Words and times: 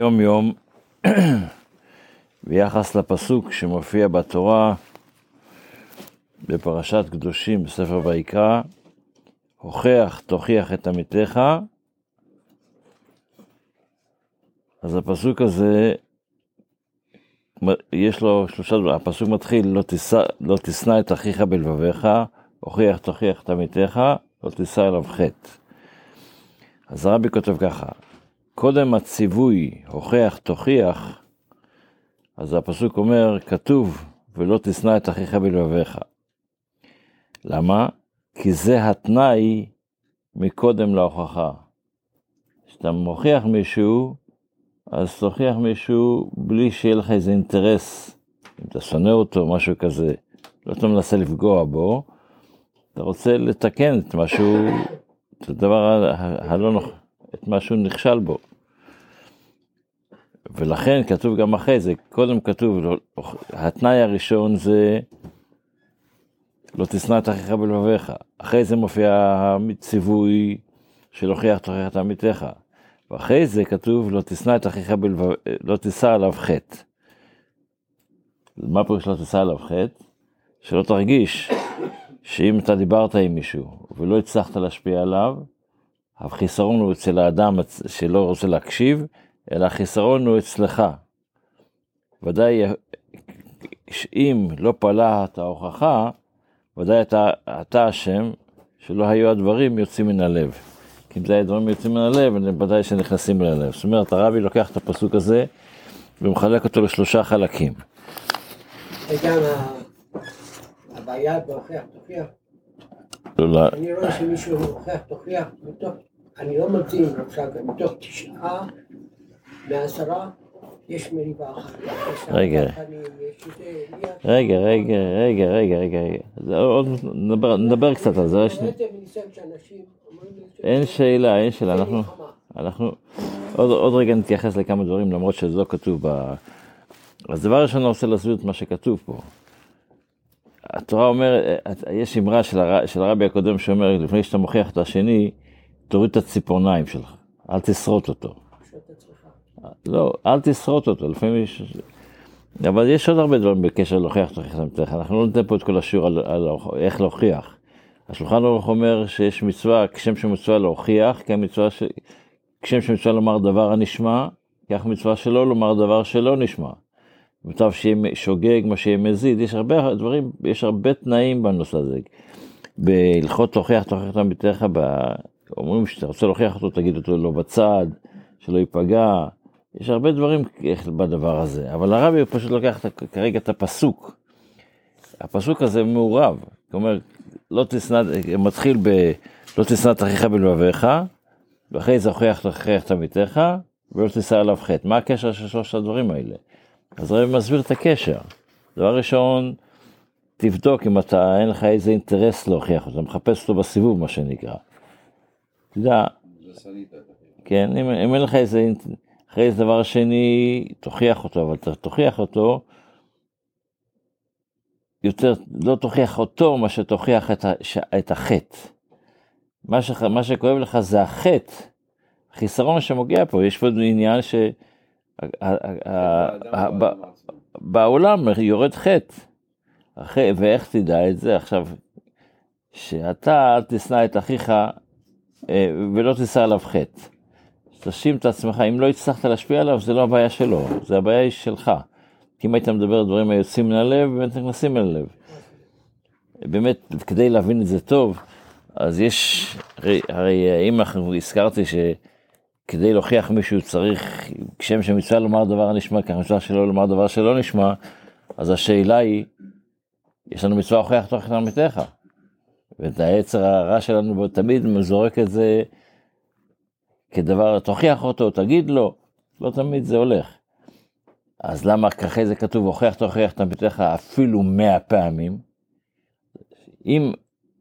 יום 0.00 0.20
יום 0.20 0.52
ביחס 2.48 2.94
לפסוק 2.94 3.52
שמופיע 3.52 4.08
בתורה 4.08 4.74
בפרשת 6.48 7.04
קדושים 7.10 7.64
בספר 7.64 8.00
ויקרא, 8.04 8.62
הוכח 9.56 10.20
תוכיח 10.26 10.72
את 10.72 10.86
עמיתך, 10.86 11.40
אז 14.82 14.96
הפסוק 14.96 15.40
הזה, 15.40 15.94
יש 17.92 18.20
לו 18.20 18.48
שלושה 18.48 18.76
דברים, 18.76 18.94
הפסוק 18.94 19.28
מתחיל, 19.28 19.68
לא, 19.68 19.82
לא 20.40 20.56
תשנא 20.62 21.00
את 21.00 21.12
אחיך 21.12 21.40
בלבביך, 21.40 22.08
הוכיח 22.60 22.98
תוכיח 22.98 23.42
את 23.42 23.50
עמיתך, 23.50 24.00
לא 24.44 24.50
תישא 24.50 24.88
אליו 24.88 25.04
חטא. 25.04 25.48
אז 26.88 27.06
הרבי 27.06 27.30
כותב 27.30 27.56
ככה, 27.56 27.86
קודם 28.54 28.94
הציווי 28.94 29.82
הוכח 29.86 30.38
תוכיח, 30.42 31.22
אז 32.36 32.54
הפסוק 32.54 32.96
אומר, 32.96 33.38
כתוב, 33.40 34.04
ולא 34.36 34.58
תשנא 34.62 34.96
את 34.96 35.08
אחיך 35.08 35.34
בלבביך. 35.34 35.98
למה? 37.44 37.88
כי 38.34 38.52
זה 38.52 38.88
התנאי 38.90 39.66
מקודם 40.36 40.94
להוכחה. 40.94 41.52
כשאתה 42.66 42.92
מוכיח 42.92 43.44
מישהו, 43.44 44.14
אז 44.92 45.18
תוכיח 45.18 45.56
מישהו 45.56 46.30
בלי 46.36 46.70
שיהיה 46.70 46.94
לך 46.94 47.10
איזה 47.10 47.30
אינטרס. 47.30 48.16
אם 48.60 48.64
אתה 48.68 48.80
שונא 48.80 49.08
אותו, 49.08 49.46
משהו 49.46 49.78
כזה, 49.78 50.14
לא 50.66 50.72
אתה 50.72 50.86
מנסה 50.86 51.16
לפגוע 51.16 51.64
בו, 51.64 52.02
אתה 52.92 53.02
רוצה 53.02 53.38
לתקן 53.38 53.98
את 53.98 54.14
משהו, 54.14 54.66
את 55.38 55.48
הדבר 55.48 56.12
הלא 56.38 56.72
נכון, 56.72 56.92
את 57.34 57.48
מה 57.48 57.60
שהוא 57.60 57.78
נכשל 57.78 58.18
בו. 58.18 58.38
ולכן 60.50 61.02
כתוב 61.06 61.36
גם 61.36 61.54
אחרי 61.54 61.80
זה, 61.80 61.92
קודם 62.08 62.40
כתוב, 62.40 62.84
התנאי 63.50 64.00
הראשון 64.00 64.56
זה 64.56 65.00
לא 66.74 66.84
תשנא 66.84 67.18
את 67.18 67.28
אחיך 67.28 67.50
בלבביך. 67.50 68.12
אחרי 68.38 68.64
זה 68.64 68.76
מופיע 68.76 69.12
הציווי 69.70 70.58
של 71.12 71.30
הוכיח 71.30 71.58
תוכיח 71.58 71.88
את 71.88 71.96
עמיתך. 71.96 72.46
ואחרי 73.10 73.46
זה 73.46 73.64
כתוב 73.64 74.12
לא 74.12 74.20
תשנא 74.20 74.56
את 74.56 74.66
אחיך 74.66 74.90
בלבביך, 74.90 75.36
לא 75.64 75.76
תישא 75.76 76.08
עליו 76.08 76.32
חטא. 76.32 76.76
מה 78.56 78.84
פירוש 78.84 79.06
לא 79.06 79.16
תישא 79.16 79.38
עליו 79.38 79.58
חטא? 79.58 80.04
שלא 80.60 80.82
תרגיש 80.82 81.50
שאם 82.22 82.58
אתה 82.58 82.74
דיברת 82.74 83.14
עם 83.14 83.34
מישהו 83.34 83.86
ולא 83.96 84.18
הצלחת 84.18 84.56
להשפיע 84.56 85.02
עליו, 85.02 85.36
החיסרון 86.20 86.80
הוא 86.80 86.92
אצל 86.92 87.18
האדם 87.18 87.58
שלא 87.86 88.24
רוצה 88.24 88.46
להקשיב, 88.46 89.06
אלא 89.52 89.66
החיסרון 89.66 90.26
הוא 90.26 90.38
אצלך. 90.38 90.82
ודאי, 92.22 92.62
אם 94.14 94.48
לא 94.58 94.74
פעלה 94.78 95.24
את 95.24 95.38
ההוכחה, 95.38 96.10
ודאי 96.76 97.02
אתה, 97.02 97.30
אתה 97.60 97.88
אשם 97.88 98.30
שלא 98.78 99.04
היו 99.04 99.30
הדברים 99.30 99.78
יוצאים 99.78 100.06
מן 100.06 100.20
הלב. 100.20 100.58
כי 101.10 101.18
אם 101.18 101.24
זה 101.24 101.32
היה 101.32 101.42
דברים 101.42 101.68
יוצאים 101.68 101.94
מן 101.94 102.00
הלב, 102.00 102.36
הם 102.36 102.62
ודאי 102.62 102.82
שנכנסים 102.82 103.40
ללב. 103.40 103.72
זאת 103.72 103.84
אומרת, 103.84 104.12
הרבי 104.12 104.40
לוקח 104.40 104.70
את 104.70 104.76
הפסוק 104.76 105.14
הזה 105.14 105.44
ומחלק 106.22 106.64
אותו 106.64 106.80
לשלושה 106.80 107.24
חלקים. 107.24 107.72
וגם 109.08 109.38
הבעיה 110.94 111.40
בהוכיח 111.40 111.82
תוכיח. 111.94 112.26
לא, 113.38 113.48
לא. 113.48 113.68
אני 113.68 113.94
רואה 113.94 114.12
שמישהו 114.12 114.58
הוכיח 114.58 115.00
תוכיח, 115.08 115.46
אני 116.40 116.58
לא 116.58 116.68
מגזים 116.68 117.08
עכשיו, 117.26 117.48
מתוך 117.64 117.92
תשעה 117.98 118.66
מעשרה 119.68 120.30
יש 120.88 121.12
מריבה 121.12 121.50
אחת. 121.58 121.78
רגע. 122.28 122.62
רגע, 124.24 124.58
רגע, 124.58 124.94
רגע, 124.94 125.44
רגע, 125.44 125.76
רגע, 125.76 126.18
זה 126.46 126.56
עוד 126.56 126.88
נדבר, 127.58 127.94
קצת 127.94 128.18
על 128.18 128.28
זה. 128.28 128.48
שני... 128.48 128.70
אין 130.62 130.86
שאלה, 130.86 131.38
אין 131.38 131.50
שאלה, 131.50 131.74
אנחנו, 131.74 132.02
אנחנו 132.56 132.92
עוד, 133.56 133.70
עוד 133.70 133.94
רגע 133.94 134.14
נתייחס 134.14 134.56
לכמה 134.56 134.84
דברים 134.84 135.12
למרות 135.12 135.34
שזה 135.34 135.58
לא 135.58 135.66
כתוב 135.68 136.08
ב... 136.08 136.34
אז 137.28 137.42
דבר 137.42 137.62
ראשון 137.62 137.80
אני 137.80 137.88
רוצה 137.88 138.06
להסביר 138.06 138.34
את 138.34 138.44
מה 138.44 138.52
שכתוב 138.52 139.02
פה. 139.04 139.18
התורה 140.64 141.06
אומרת, 141.06 141.60
יש 141.92 142.18
אמרה 142.18 142.42
של, 142.42 142.58
הר... 142.58 142.86
של 142.86 143.02
הרבי 143.02 143.24
הקודם 143.24 143.58
שאומר, 143.58 143.98
לפני 143.98 144.22
שאתה 144.22 144.38
מוכיח 144.38 144.70
את 144.70 144.78
השני, 144.78 145.30
תוריד 145.90 146.10
את 146.10 146.16
הציפורניים 146.16 146.86
שלך, 146.86 147.16
אל 147.50 147.60
תשרוט 147.60 148.08
אותו. 148.08 148.34
לא, 149.86 150.12
אל 150.26 150.40
תשרוט 150.40 150.88
אותו, 150.88 151.08
לפעמים 151.08 151.42
יש... 151.42 151.62
אבל 152.68 152.88
יש 152.88 153.08
עוד 153.08 153.18
הרבה 153.18 153.38
דברים 153.38 153.62
בקשר 153.62 153.98
להוכיח 153.98 154.30
תוכיח 154.30 154.54
את 154.74 154.80
אנחנו 154.80 155.20
לא 155.20 155.26
ניתן 155.26 155.42
פה 155.46 155.56
את 155.56 155.62
כל 155.62 155.78
השיעור 155.78 156.06
על, 156.06 156.18
על 156.18 156.48
איך 156.76 157.00
להוכיח. 157.00 157.56
השולחן 158.08 158.44
ערוך 158.44 158.68
אומר 158.68 159.06
שיש 159.06 159.42
מצווה, 159.42 159.86
כשם 159.86 160.16
שמצווה 160.16 160.58
להוכיח, 160.58 161.22
כמצווה 161.26 161.70
ש... 161.70 161.82
כשם 162.62 162.80
שמצווה 162.80 163.12
לומר 163.12 163.38
דבר 163.38 163.72
הנשמע, 163.72 164.28
כך 164.70 164.86
מצווה 164.86 165.16
שלא 165.16 165.46
לומר 165.46 165.74
דבר 165.74 166.02
שלא 166.02 166.36
נשמע. 166.36 166.70
מוטב 167.44 167.70
שיהיה 167.70 167.96
שוגג, 168.14 168.62
מה 168.64 168.76
שיהיה 168.76 168.96
מזיד, 168.96 169.40
יש 169.40 169.54
הרבה 169.54 169.94
דברים, 169.94 170.30
יש 170.44 170.64
הרבה 170.64 170.94
תנאים 170.94 171.42
בנושא 171.42 171.78
הזה. 171.78 171.98
בהלכות 172.78 173.52
תוכיח 173.52 173.82
תוכיח 173.82 174.16
עמיתך, 174.16 174.66
אומרים 175.56 175.86
שאתה 175.86 176.06
רוצה 176.06 176.26
להוכיח 176.26 176.54
אותו, 176.54 176.70
תגיד 176.70 176.96
אותו 176.96 177.16
לא 177.16 177.30
בצד, 177.30 177.86
שלא 178.38 178.58
ייפגע, 178.58 179.26
יש 179.74 179.88
הרבה 179.88 180.12
דברים 180.12 180.42
בדבר 180.96 181.40
הזה, 181.40 181.74
אבל 181.74 181.94
הרבי 181.94 182.24
פשוט 182.24 182.50
לוקח 182.50 182.84
כרגע 183.12 183.38
את 183.38 183.48
הפסוק. 183.48 184.16
הפסוק 185.20 185.62
הזה 185.62 185.84
מעורב, 185.84 186.44
כלומר, 186.70 186.98
לא 187.50 187.66
תשנא, 187.68 188.02
מתחיל 188.38 188.76
ב... 188.82 189.12
לא 189.58 189.64
תשנא 189.64 189.90
את 189.92 190.02
אחיך 190.02 190.24
בלבביך, 190.24 190.86
ואחרי 191.72 191.98
זה 191.98 192.08
הוכיח 192.08 192.40
תוכיח 192.40 192.84
את 192.84 192.90
עמיתך, 192.90 193.40
ולא 193.92 194.08
תישא 194.08 194.36
עליו 194.36 194.56
חטא. 194.56 194.88
מה 194.88 194.96
הקשר 194.96 195.32
של 195.32 195.48
שלושת 195.48 195.74
הדברים 195.74 196.10
האלה? 196.10 196.34
אז 196.96 197.12
הרבי 197.12 197.36
מסביר 197.36 197.60
את 197.60 197.70
הקשר. 197.70 198.18
דבר 198.76 198.96
ראשון, 198.96 199.54
תבדוק 200.36 200.86
אם 200.86 200.98
אתה, 200.98 201.40
אין 201.40 201.48
לך 201.48 201.64
איזה 201.64 201.90
אינטרס 201.90 202.48
להוכיח 202.48 202.86
אותו, 202.86 203.02
מחפש 203.02 203.42
אותו 203.42 203.54
בסיבוב, 203.54 203.98
מה 203.98 204.08
שנקרא. 204.08 204.54
אתה 205.70 205.78
יודע, 205.78 206.04
כן, 207.44 207.76
אם, 207.76 207.90
אם 207.90 208.14
אין 208.14 208.22
לך 208.22 208.34
איזה. 208.34 208.68
אחרי 209.30 209.52
זה 209.52 209.64
דבר 209.64 209.82
שני, 209.82 210.68
תוכיח 210.80 211.24
אותו, 211.24 211.42
אבל 211.42 211.54
אתה 211.54 211.74
תוכיח 211.74 212.18
אותו, 212.18 212.60
יותר, 215.02 215.34
לא 215.64 215.76
תוכיח 215.76 216.18
אותו, 216.18 216.58
מה 216.58 216.68
שתוכיח 216.68 217.30
את, 217.30 217.44
ש, 217.60 217.78
את 217.98 218.10
החטא. 218.10 218.56
מה, 219.64 219.82
ש, 219.82 220.02
מה 220.02 220.24
שכואב 220.24 220.56
לך 220.58 220.80
זה 220.80 221.02
החטא, 221.02 221.52
החיסרון 222.32 222.80
שמוגיע 222.80 223.24
פה, 223.24 223.44
יש 223.44 223.58
פה 223.58 223.66
עניין 223.66 224.22
ש... 224.22 224.34
בעולם 227.60 228.28
יורד 228.38 228.74
חטא. 228.74 229.14
ואיך 230.16 230.68
תדע 230.70 231.08
את 231.10 231.18
זה 231.18 231.36
עכשיו? 231.36 231.66
שאתה 232.72 233.56
אל 233.56 233.62
תשנא 233.62 234.04
את 234.04 234.16
אחיך 234.16 234.52
ולא 235.94 236.14
תישא 236.14 236.40
עליו 236.40 236.58
חטא. 236.58 237.00
תשים 237.80 238.16
את 238.16 238.26
עצמך, 238.26 238.60
אם 238.68 238.80
לא 238.80 238.88
הצלחת 238.88 239.24
להשפיע 239.24 239.60
עליו, 239.60 239.80
זה 239.80 239.92
לא 239.92 240.02
הבעיה 240.02 240.30
שלו, 240.30 240.66
זה 240.82 240.96
הבעיה 240.96 241.20
היא 241.20 241.30
שלך. 241.30 241.70
כי 242.38 242.46
אם 242.46 242.54
היית 242.54 242.68
מדבר 242.68 242.98
על 242.98 243.06
דברים 243.06 243.30
היוצאים 243.30 243.68
מן 243.68 243.74
הלב, 243.74 244.10
באמת 244.10 244.36
נכנסים 244.36 244.76
אל 244.76 244.82
הלב. 244.82 245.06
באמת, 246.44 246.94
כדי 247.06 247.28
להבין 247.28 247.60
את 247.60 247.66
זה 247.66 247.80
טוב, 247.80 248.18
אז 248.76 249.00
יש, 249.00 249.46
הרי, 250.08 250.68
אם 250.68 250.80
אנחנו 250.80 251.14
הזכרתי 251.14 251.62
שכדי 251.64 252.92
להוכיח 252.92 253.30
מישהו 253.30 253.62
צריך, 253.62 254.30
כשם 254.58 254.82
שמצווה 254.82 255.20
לומר 255.20 255.44
דבר 255.44 255.68
הנשמע, 255.68 256.02
כך 256.02 256.10
מצווה 256.10 256.40
שלא 256.40 256.66
לומר 256.66 256.86
דבר 256.86 257.06
שלא 257.06 257.38
נשמע, 257.38 257.72
אז 258.36 258.50
השאלה 258.50 258.96
היא, 258.96 259.24
יש 260.32 260.44
לנו 260.44 260.56
מצווה 260.56 260.80
להוכיח 260.80 261.06
תוך 261.06 261.26
את 261.26 261.32
עמיתך. 261.32 261.80
ואת 262.78 263.00
העצר 263.00 263.44
הרע 263.44 263.80
שלנו 263.80 264.28
תמיד 264.28 264.62
זורק 264.80 265.18
את 265.18 265.30
זה 265.30 265.62
כדבר, 267.10 267.58
תוכיח 267.58 268.04
אותו, 268.04 268.30
תגיד 268.30 268.70
לו, 268.70 268.94
לא 269.40 269.50
תמיד 269.50 269.84
זה 269.84 269.96
הולך. 269.96 270.26
אז 271.44 271.64
למה 271.64 271.88
אחרי 271.88 272.26
זה 272.26 272.34
כתוב, 272.34 272.66
הוכיח 272.66 272.94
תוכיח 272.94 273.32
את 273.32 273.40
עמיתך 273.40 273.80
אפילו 273.94 274.42
מאה 274.42 274.80
פעמים? 274.80 275.38
אם 276.86 277.12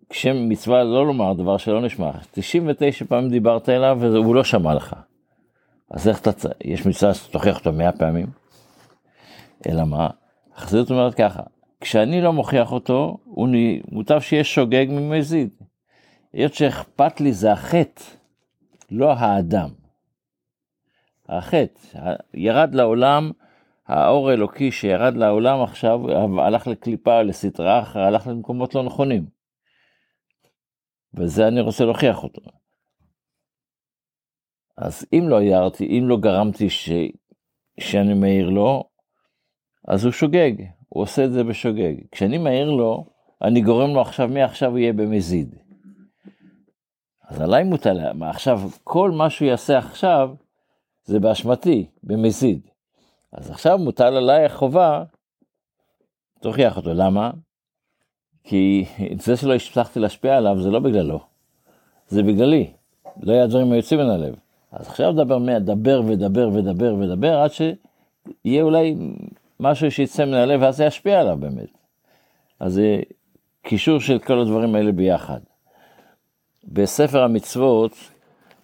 כשם 0.10 0.50
מצווה 0.50 0.84
לא 0.84 1.06
לומר 1.08 1.34
דבר 1.34 1.58
שלא 1.58 1.82
נשמע, 1.82 2.12
99 2.32 3.06
פעמים 3.06 3.30
דיברת 3.30 3.70
אליו 3.70 3.98
והוא 4.02 4.36
לא 4.36 4.44
שמע 4.44 4.74
לך. 4.74 4.96
אז 5.92 6.08
איך 6.08 6.22
אתה, 6.22 6.50
יש 6.64 6.86
מצווה 6.86 7.14
שתוכיח 7.14 7.60
אותו 7.60 7.72
מאה 7.72 7.92
פעמים? 7.92 8.28
אלא 9.68 9.84
מה? 9.84 10.10
החסידות 10.56 10.92
אומרת 10.92 11.14
ככה, 11.14 11.44
כשאני 11.82 12.22
לא 12.22 12.34
מוכיח 12.34 12.72
אותו, 12.72 13.18
הוא 13.24 13.50
מוטב 13.92 14.20
שיהיה 14.20 14.44
שוגג 14.44 14.86
ממזיד. 14.90 15.50
היות 16.34 16.54
שאכפת 16.54 17.22
לי 17.22 17.34
זה 17.34 17.52
החטא. 17.52 18.04
לא 18.92 19.14
האדם. 19.14 19.70
החטא, 21.30 21.80
ירד 22.34 22.76
לעולם, 22.76 23.32
האור 23.88 24.30
האלוקי 24.30 24.72
שירד 24.72 25.18
לעולם 25.18 25.62
עכשיו, 25.62 26.00
הלך 26.42 26.68
לקליפה, 26.68 27.22
לסטרה, 27.22 27.84
הלך 27.94 28.28
למקומות 28.28 28.76
לא 28.76 28.84
נכונים. 28.84 29.26
וזה 31.14 31.48
אני 31.48 31.62
רוצה 31.62 31.86
להוכיח 31.86 32.24
אותו. 32.24 32.42
אז 34.78 35.06
אם 35.14 35.24
לא 35.30 35.42
הערתי, 35.42 35.86
אם 35.86 36.04
לא 36.08 36.18
גרמתי 36.18 36.70
ש... 36.70 36.90
שאני 37.80 38.14
מעיר 38.14 38.50
לו, 38.50 38.90
אז 39.88 40.06
הוא 40.06 40.12
שוגג, 40.12 40.54
הוא 40.90 41.04
עושה 41.04 41.26
את 41.26 41.32
זה 41.32 41.44
בשוגג. 41.44 41.94
כשאני 42.12 42.38
מעיר 42.38 42.72
לו, 42.72 43.06
אני 43.42 43.62
גורם 43.62 43.94
לו 43.94 44.02
עכשיו, 44.02 44.28
מעכשיו 44.28 44.78
יהיה 44.78 44.94
במזיד. 44.94 45.56
אז 47.28 47.42
עליי 47.42 47.64
מוטל, 47.64 48.00
עכשיו, 48.22 48.62
כל 48.84 49.12
מה 49.12 49.30
שהוא 49.30 49.48
יעשה 49.48 49.78
עכשיו, 49.78 50.30
זה 51.06 51.20
באשמתי, 51.20 51.86
במזיד. 52.04 52.60
אז 53.34 53.52
עכשיו 53.52 53.78
מוטל 53.78 54.16
עליי 54.16 54.46
החובה, 54.46 55.04
תוכיח 56.42 56.78
אותו. 56.78 56.94
למה? 56.94 57.32
כי 58.44 58.86
זה 59.26 59.38
שלא 59.38 59.54
הצלחתי 59.54 60.00
להשפיע 60.00 60.38
עליו, 60.38 60.62
זה 60.62 60.70
לא 60.70 60.80
בגללו, 60.80 61.20
זה 62.08 62.24
בגללי. 62.24 62.74
לא 63.22 63.34
היה 63.34 63.48
דברים 63.48 63.72
היוצאים 63.72 64.00
מן 64.00 64.10
הלב. 64.10 64.36
אז 64.72 64.88
עכשיו 64.88 65.14
דבר, 65.14 65.38
דבר 65.60 66.02
ודבר 66.06 66.50
ודבר 66.54 66.96
ודבר, 67.00 67.38
עד 67.38 67.52
שיהיה 67.52 68.64
אולי 68.64 68.96
משהו 69.60 69.92
שיצא 69.92 70.26
מן 70.26 70.34
הלב, 70.34 70.62
ואז 70.62 70.78
זה 70.78 70.86
ישפיע 70.86 71.20
עליו 71.20 71.38
באמת. 71.40 71.70
אז 72.60 72.74
זה 72.74 73.00
קישור 73.64 74.00
של 74.00 74.20
כל 74.20 74.40
הדברים 74.40 74.76
האלה 74.76 74.92
ביחד. 74.92 75.40
בספר 76.64 77.24
המצוות 77.24 77.92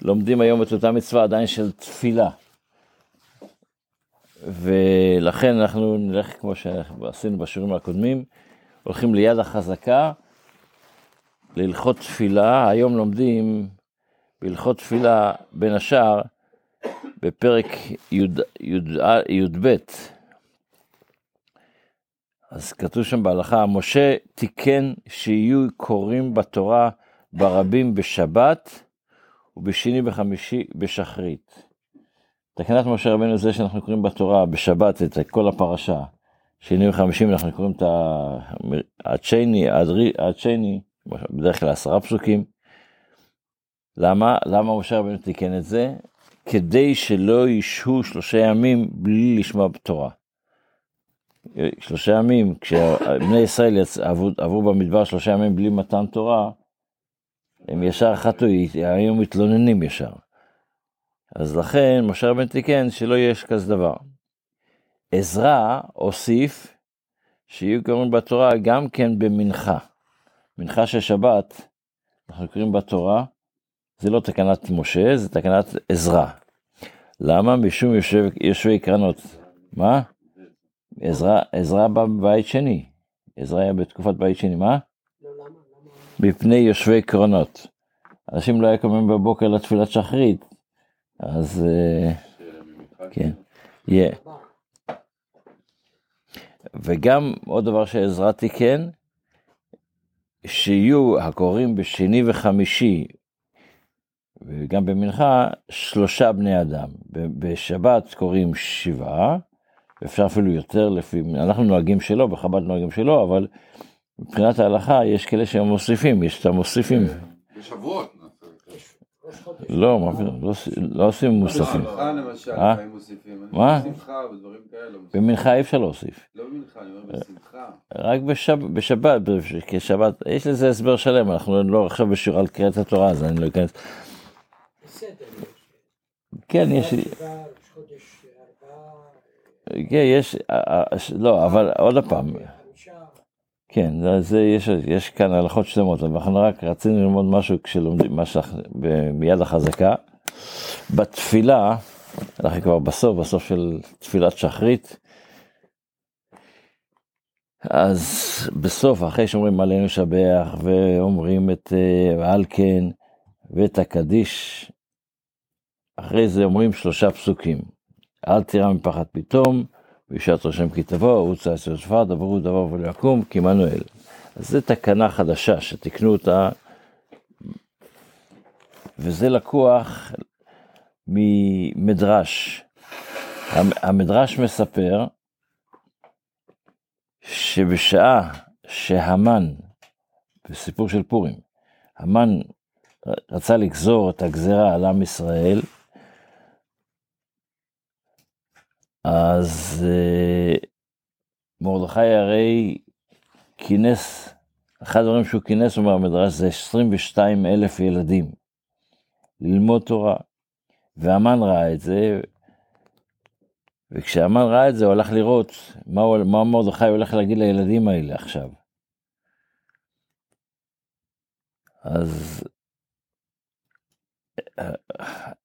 לומדים 0.02 0.42
היום 0.42 0.62
את 0.64 0.74
אותה 0.74 0.92
מצווה 0.92 1.24
עדיין 1.24 1.48
של 1.48 1.72
תפילה. 1.72 2.30
ולכן 4.44 5.60
אנחנו 5.60 5.98
נלך 5.98 6.40
כמו 6.40 6.56
שעשינו 6.56 7.38
בשיעורים 7.38 7.76
הקודמים, 7.76 8.24
הולכים 8.84 9.16
ליד 9.16 9.40
החזקה, 9.40 10.12
להלכות 11.56 11.98
תפילה, 11.98 12.70
היום 12.70 12.98
לומדים 12.98 13.68
בהלכות 14.42 14.78
תפילה 14.78 15.34
בין 15.52 15.74
השאר 15.74 16.22
בפרק 17.22 17.66
י"ב. 18.12 19.76
אז 22.56 22.74
כתוב 22.74 23.04
שם 23.04 23.24
בהלכה, 23.24 23.66
משה 23.66 24.16
תיקן 24.36 24.94
שיהיו 25.10 25.68
קוראים 25.78 26.34
בתורה 26.34 26.90
ברבים 27.34 27.96
בשבת 27.96 28.84
ובשני 29.58 30.02
וחמישי 30.06 30.64
בשחרית. 30.76 31.64
תקנת 32.54 32.86
משה 32.86 33.14
רבנו 33.14 33.38
זה 33.38 33.54
שאנחנו 33.54 33.82
קוראים 33.82 34.02
בתורה 34.02 34.46
בשבת 34.46 35.02
את 35.02 35.30
כל 35.30 35.48
הפרשה, 35.48 36.02
שני 36.60 36.90
וחמישים 36.90 37.32
אנחנו 37.32 37.52
קוראים 37.52 37.74
את 37.78 37.84
הצ'ייני, 39.06 39.68
הצ'ייני, 40.20 40.82
בדרך 41.30 41.60
כלל 41.60 41.70
עשרה 41.70 42.00
פסוקים. 42.00 42.44
למה? 43.98 44.38
למה 44.46 44.80
משה 44.80 45.00
רבנו 45.00 45.18
תיקן 45.18 45.58
את 45.58 45.64
זה? 45.64 45.96
כדי 46.46 46.96
שלא 46.96 47.50
ישהו 47.50 48.04
שלושה 48.04 48.38
ימים 48.38 48.90
בלי 48.92 49.38
לשמוע 49.40 49.68
בתורה. 49.68 50.10
שלושה 51.80 52.12
ימים, 52.12 52.56
כשבני 52.56 53.40
ישראל 53.40 53.78
עברו, 54.02 54.30
עברו 54.38 54.62
במדבר 54.62 55.04
שלושה 55.04 55.32
ימים 55.32 55.56
בלי 55.56 55.70
מתן 55.70 56.06
תורה, 56.06 56.52
הם 57.68 57.84
ישר 57.84 58.16
חטאו, 58.16 58.48
היו 58.74 59.16
מתלוננים 59.16 59.84
ישר. 59.84 60.12
אז 61.36 61.58
לכן 61.58 62.06
משה 62.06 62.30
רבן 62.30 62.48
תיקן 62.48 62.90
שלא 62.90 63.18
יש 63.18 63.44
כזה 63.44 63.76
דבר. 63.76 63.94
עזרא 65.12 65.82
הוסיף 65.94 66.78
שיהיו 67.48 67.84
קוראים 67.84 68.12
בתורה 68.12 68.58
גם 68.58 68.90
כן 68.90 69.20
במנחה. 69.20 69.78
מנחה 70.58 70.88
של 70.88 71.00
שבת, 71.00 71.70
אנחנו 72.30 72.48
קוראים 72.48 72.72
בתורה, 72.72 73.26
זה 73.98 74.10
לא 74.10 74.20
תקנת 74.20 74.70
משה, 74.70 75.18
זה 75.18 75.30
תקנת 75.30 75.66
עזרא. 75.90 76.26
למה? 77.20 77.56
משום 77.56 77.96
יושב, 77.96 78.26
יושבי 78.42 78.80
קרנות. 78.80 79.22
מה? 79.74 80.02
עזרא, 81.02 81.42
עזרא 81.52 81.88
בא 81.88 82.06
בבית 82.06 82.46
שני. 82.46 82.86
עזרא 83.38 83.60
היה 83.60 83.74
בתקופת 83.74 84.14
בית 84.14 84.38
שני, 84.38 84.56
מה? 84.56 84.78
מפני 86.20 86.56
יושבי 86.56 87.02
קרנות. 87.02 87.68
אנשים 88.34 88.62
לא 88.62 88.68
היו 88.68 88.80
קמים 88.80 89.08
בבוקר 89.08 89.48
לתפילת 89.48 89.90
שחרית, 89.92 90.46
אז 91.20 91.66
אה, 91.66 92.12
כן, 93.12 93.30
יהיה. 93.88 94.12
וגם 96.74 97.34
עוד 97.46 97.66
דבר 97.66 97.86
שעזרא 97.86 98.32
תיקן, 98.32 98.90
שיהיו 100.46 101.20
הקוראים 101.20 101.76
בשני 101.76 102.24
וחמישי 102.26 103.08
וגם 104.42 104.86
במנחה 104.86 105.48
שלושה 105.70 106.32
בני 106.32 106.62
אדם. 106.62 106.90
בשבת 107.12 108.14
קוראים 108.14 108.56
שבעה, 108.56 109.38
אפשר 110.06 110.26
אפילו 110.26 110.52
יותר 110.52 110.90
לפי, 110.90 111.22
אנחנו 111.36 111.64
נוהגים 111.64 112.00
שלא, 112.02 112.28
בחב"ד 112.28 112.62
נוהגים 112.62 112.92
שלא, 112.92 113.24
אבל 113.24 113.48
מבחינת 114.20 114.60
ההלכה 114.60 115.06
יש 115.06 115.26
כאלה 115.26 115.46
שהם 115.46 115.68
מוסיפים, 115.68 116.24
יש 116.24 116.42
את 116.42 116.46
המוסיפים. 116.46 117.08
בשבועות. 117.58 118.16
לא, 119.70 120.00
מה 120.00 120.14
פתאום, 120.14 120.44
לא, 120.44 120.54
לא 120.78 121.08
עושים 121.08 121.32
מוספים. 121.32 121.82
במנחה 121.82 122.12
למשל, 122.12 122.52
אה? 122.52 122.74
לפעמים 122.74 122.92
מוסיפים. 122.92 123.48
מה? 123.52 123.80
בשמחה 123.80 124.22
ודברים 124.32 124.62
כאלה. 124.72 124.98
במנחה 125.14 125.56
אי 125.56 125.62
אפשר 125.62 125.78
להוסיף. 125.78 126.20
לא 126.36 126.44
במנחה, 126.44 126.80
אני 126.82 126.90
אומר 126.92 127.20
בשמחה. 127.20 127.70
רק 127.96 128.22
בשב, 128.22 128.60
בשבת, 128.74 129.22
כשבת, 129.68 130.24
יש 130.28 130.48
לזה 130.48 130.70
הסבר 130.70 130.96
שלם, 130.96 131.32
אנחנו 131.32 131.64
לא 131.64 131.86
עכשיו 131.86 132.08
בשיעור 132.08 132.40
על 132.40 132.48
קריאת 132.48 132.78
התורה, 132.78 133.10
אז 133.10 133.24
אני 133.24 133.42
לא 133.42 133.48
אכנס. 133.48 133.74
בסדר. 134.86 135.10
כן, 136.48 136.68
יש, 136.72 136.94
ארבעה, 136.94 137.44
כן, 139.90 140.04
יש, 140.20 140.36
אה, 140.36 140.58
אה, 140.68 140.84
לא, 141.16 141.46
אבל 141.46 141.72
עוד 141.80 142.10
פעם. 142.10 142.34
כן, 143.70 144.22
זה, 144.22 144.42
יש, 144.42 144.70
יש 144.88 145.10
כאן 145.10 145.32
הלכות 145.32 145.66
שלמות, 145.66 146.04
אבל 146.04 146.16
אנחנו 146.16 146.36
רק 146.36 146.64
רצינו 146.64 147.00
ללמוד 147.00 147.26
משהו 147.26 147.64
כשלומדים, 147.64 148.26
שאנחנו, 148.26 148.62
מיד 149.14 149.42
החזקה. 149.42 149.96
בתפילה, 150.96 151.78
אנחנו 152.44 152.62
כבר 152.62 152.80
בסוף, 152.80 153.18
בסוף 153.20 153.44
של 153.44 153.80
תפילת 154.00 154.38
שחרית, 154.38 154.98
אז 157.70 158.02
בסוף, 158.62 159.04
אחרי 159.04 159.28
שאומרים 159.28 159.60
עלינו 159.60 159.86
לשבח, 159.86 160.56
ואומרים 160.64 161.50
את 161.50 161.74
אה, 161.74 162.34
על 162.34 162.46
כן, 162.50 162.84
ואת 163.50 163.80
הקדיש, 163.80 164.66
אחרי 165.98 166.28
זה 166.28 166.44
אומרים 166.44 166.74
שלושה 166.74 167.12
פסוקים. 167.12 167.75
אל 168.28 168.44
תירא 168.44 168.74
מפחד 168.74 169.04
פתאום, 169.12 169.64
וישעת 170.10 170.46
רשם 170.46 170.70
כי 170.70 170.84
תבוא, 170.84 171.18
ערוץ 171.18 171.48
עשר 171.48 171.76
שפר, 171.76 172.04
דברו 172.04 172.40
דבר 172.40 172.74
ולא 172.74 172.90
יקום, 172.90 173.24
כי 173.24 173.40
עמנואל. 173.40 173.82
אז 174.36 174.50
זו 174.50 174.62
תקנה 174.62 175.10
חדשה 175.10 175.62
שתיקנו 175.62 176.12
אותה, 176.12 176.50
וזה 179.00 179.30
לקוח 179.30 180.12
ממדרש. 181.08 182.64
המ- 183.52 183.72
המדרש 183.82 184.40
מספר 184.40 185.08
שבשעה 187.22 188.32
שהמן, 188.68 189.54
בסיפור 190.50 190.90
של 190.90 191.04
פורים, 191.04 191.40
המן 191.98 192.40
רצה 193.32 193.58
לגזור 193.58 194.10
את 194.10 194.22
הגזרה 194.22 194.74
על 194.74 194.86
עם 194.86 195.02
ישראל, 195.02 195.60
אז 199.08 199.86
אה, 199.88 200.54
מרדכי 201.62 202.00
הרי 202.00 202.78
כינס, 203.58 204.34
אחד 204.84 205.00
הדברים 205.00 205.26
שהוא 205.26 205.42
כינס, 205.42 205.78
אומר 205.78 205.92
המדרש, 205.92 206.34
זה 206.34 206.48
22 206.48 207.46
אלף 207.46 207.80
ילדים 207.80 208.32
ללמוד 209.42 209.82
תורה. 209.82 210.16
והמן 210.98 211.40
ראה 211.42 211.74
את 211.74 211.80
זה, 211.80 212.22
וכשהמן 213.92 214.42
ראה 214.42 214.70
את 214.70 214.76
זה, 214.76 214.86
הוא 214.86 214.94
הלך 214.94 215.12
לראות 215.12 215.52
מה, 215.86 216.02
מה 216.26 216.44
מרדכי 216.44 216.86
הולך 216.86 217.14
להגיד 217.14 217.38
לילדים 217.38 217.88
האלה 217.88 218.16
עכשיו. 218.16 218.50
אז 221.84 222.44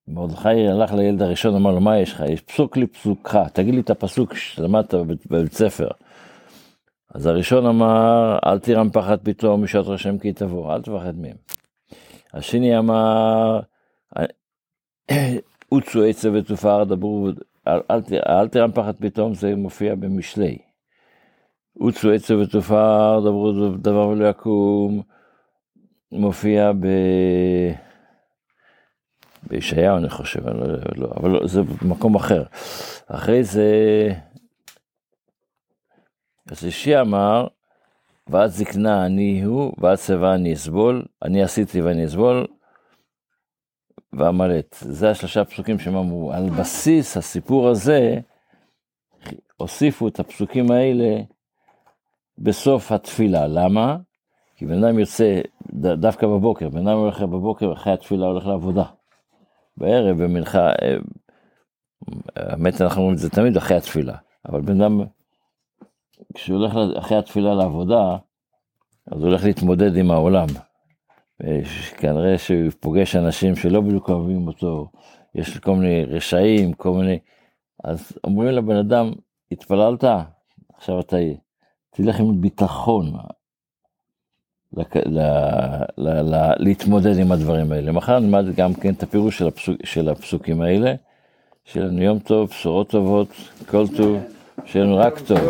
מרדכי 0.08 0.68
הלך 0.68 0.92
לילד 0.92 1.22
הראשון, 1.22 1.54
אמר 1.54 1.70
לו, 1.70 1.80
מה 1.80 1.98
יש 1.98 2.12
לך? 2.12 2.22
יש 2.28 2.40
פסוק 2.40 2.76
לי 2.76 2.86
פסוקך, 2.86 3.38
תגיד 3.52 3.74
לי 3.74 3.80
את 3.80 3.90
הפסוק 3.90 4.34
שלמדת 4.34 4.94
בבית 5.30 5.52
ספר. 5.52 5.88
אז 7.14 7.26
הראשון 7.26 7.66
אמר, 7.66 8.38
אל 8.46 8.58
תירא 8.58 8.82
מפחד 8.82 9.18
פתאום 9.22 9.64
משעת 9.64 9.86
רשם 9.86 10.18
כי 10.18 10.32
תבוא, 10.32 10.74
אל 10.74 10.82
תפחד 10.82 11.18
מהם. 11.18 11.36
השני 12.34 12.78
אמר, 12.78 13.60
עוצו 15.68 16.04
עצה 16.04 16.28
ותופר 16.32 16.84
דברו, 16.84 17.28
אל, 17.68 17.80
אל, 17.90 18.00
אל 18.28 18.48
תרם 18.48 18.72
פחד 18.72 18.96
פתאום, 18.96 19.34
זה 19.34 19.56
מופיע 19.56 19.94
במשלי. 19.94 20.58
עוצו 21.78 22.10
עצה 22.10 22.36
ותופר 22.36 23.20
דברו 23.20 23.52
דבר 23.76 24.08
ולא 24.08 24.28
יקום, 24.28 25.02
מופיע 26.12 26.72
ב... 26.72 26.86
בישעיהו 29.50 29.96
אני 29.96 30.08
חושב, 30.08 30.48
אני 30.48 30.58
לא, 30.58 30.66
לא, 30.96 31.08
אבל 31.16 31.30
לא, 31.30 31.46
זה 31.46 31.62
במקום 31.62 32.14
אחר. 32.14 32.44
אחרי 33.06 33.44
זה, 33.44 33.68
אז 36.50 36.64
ישי 36.64 37.00
אמר, 37.00 37.46
ועד 38.28 38.50
זקנה 38.50 39.06
אני 39.06 39.42
הוא, 39.42 39.72
ועד 39.78 39.98
שיבה 39.98 40.34
אני 40.34 40.54
אסבול, 40.54 41.04
אני 41.22 41.42
עשיתי 41.42 41.82
ואני 41.82 42.04
אסבול, 42.04 42.46
ועמלת. 44.12 44.76
זה 44.80 45.10
השלושה 45.10 45.44
פסוקים 45.44 45.78
שהם 45.78 45.96
אמרו. 45.96 46.32
על 46.32 46.50
בסיס 46.50 47.16
הסיפור 47.16 47.68
הזה, 47.68 48.20
הוסיפו 49.56 50.08
את 50.08 50.20
הפסוקים 50.20 50.70
האלה 50.70 51.22
בסוף 52.38 52.92
התפילה. 52.92 53.46
למה? 53.46 53.96
כי 54.56 54.66
בן 54.66 54.84
אדם 54.84 54.98
יוצא 54.98 55.40
דווקא 55.72 56.26
בבוקר, 56.26 56.68
בן 56.68 56.88
אדם 56.88 56.98
הולך 56.98 57.22
בבוקר, 57.22 57.72
אחרי 57.72 57.92
התפילה 57.92 58.26
הולך 58.26 58.46
לעבודה. 58.46 58.84
בערב, 59.76 60.22
במנחה, 60.22 60.68
אה, 60.68 60.96
האמת 62.36 62.80
אנחנו 62.80 63.00
אומרים 63.00 63.14
את 63.14 63.20
זה 63.20 63.30
תמיד 63.30 63.56
אחרי 63.56 63.76
התפילה, 63.76 64.16
אבל 64.48 64.60
בן 64.60 64.80
אדם, 64.80 65.00
כשהוא 66.34 66.58
הולך 66.58 66.72
אחרי 66.98 67.18
התפילה 67.18 67.54
לעבודה, 67.54 68.16
אז 69.06 69.18
הוא 69.18 69.28
הולך 69.28 69.44
להתמודד 69.44 69.96
עם 69.96 70.10
העולם. 70.10 70.46
אה, 71.44 71.60
כנראה 71.98 72.38
שהוא 72.38 72.70
פוגש 72.80 73.16
אנשים 73.16 73.56
שלא 73.56 73.80
בדיוק 73.80 74.10
אוהבים 74.10 74.46
אותו, 74.46 74.90
יש 75.34 75.58
כל 75.58 75.74
מיני 75.74 76.04
רשעים, 76.04 76.72
כל 76.72 76.90
מיני... 76.90 77.18
אז 77.84 78.12
אומרים 78.24 78.48
לבן 78.48 78.76
אדם, 78.76 79.12
התפללת? 79.52 80.04
עכשיו 80.74 81.00
אתה 81.00 81.16
תלך 81.90 82.20
עם 82.20 82.40
ביטחון 82.40 83.12
להתמודד 86.58 87.18
עם 87.18 87.32
הדברים 87.32 87.72
האלה. 87.72 87.92
מחר 87.92 88.18
נלמד 88.18 88.44
גם 88.56 88.74
כן 88.74 88.92
את 88.94 89.02
הפירוש 89.02 89.38
של, 89.38 89.46
הפסוק... 89.46 89.76
של 89.84 90.08
הפסוקים 90.08 90.60
האלה. 90.60 90.94
שיהיה 91.64 91.86
לנו 91.86 92.02
יום 92.02 92.18
טוב, 92.18 92.48
בשורות 92.48 92.88
טובות, 92.88 93.28
כל 93.66 93.88
טוב, 93.96 94.18
שיהיה 94.64 94.84
לנו 94.84 94.96
רק 94.96 95.18
טוב. 95.18 95.40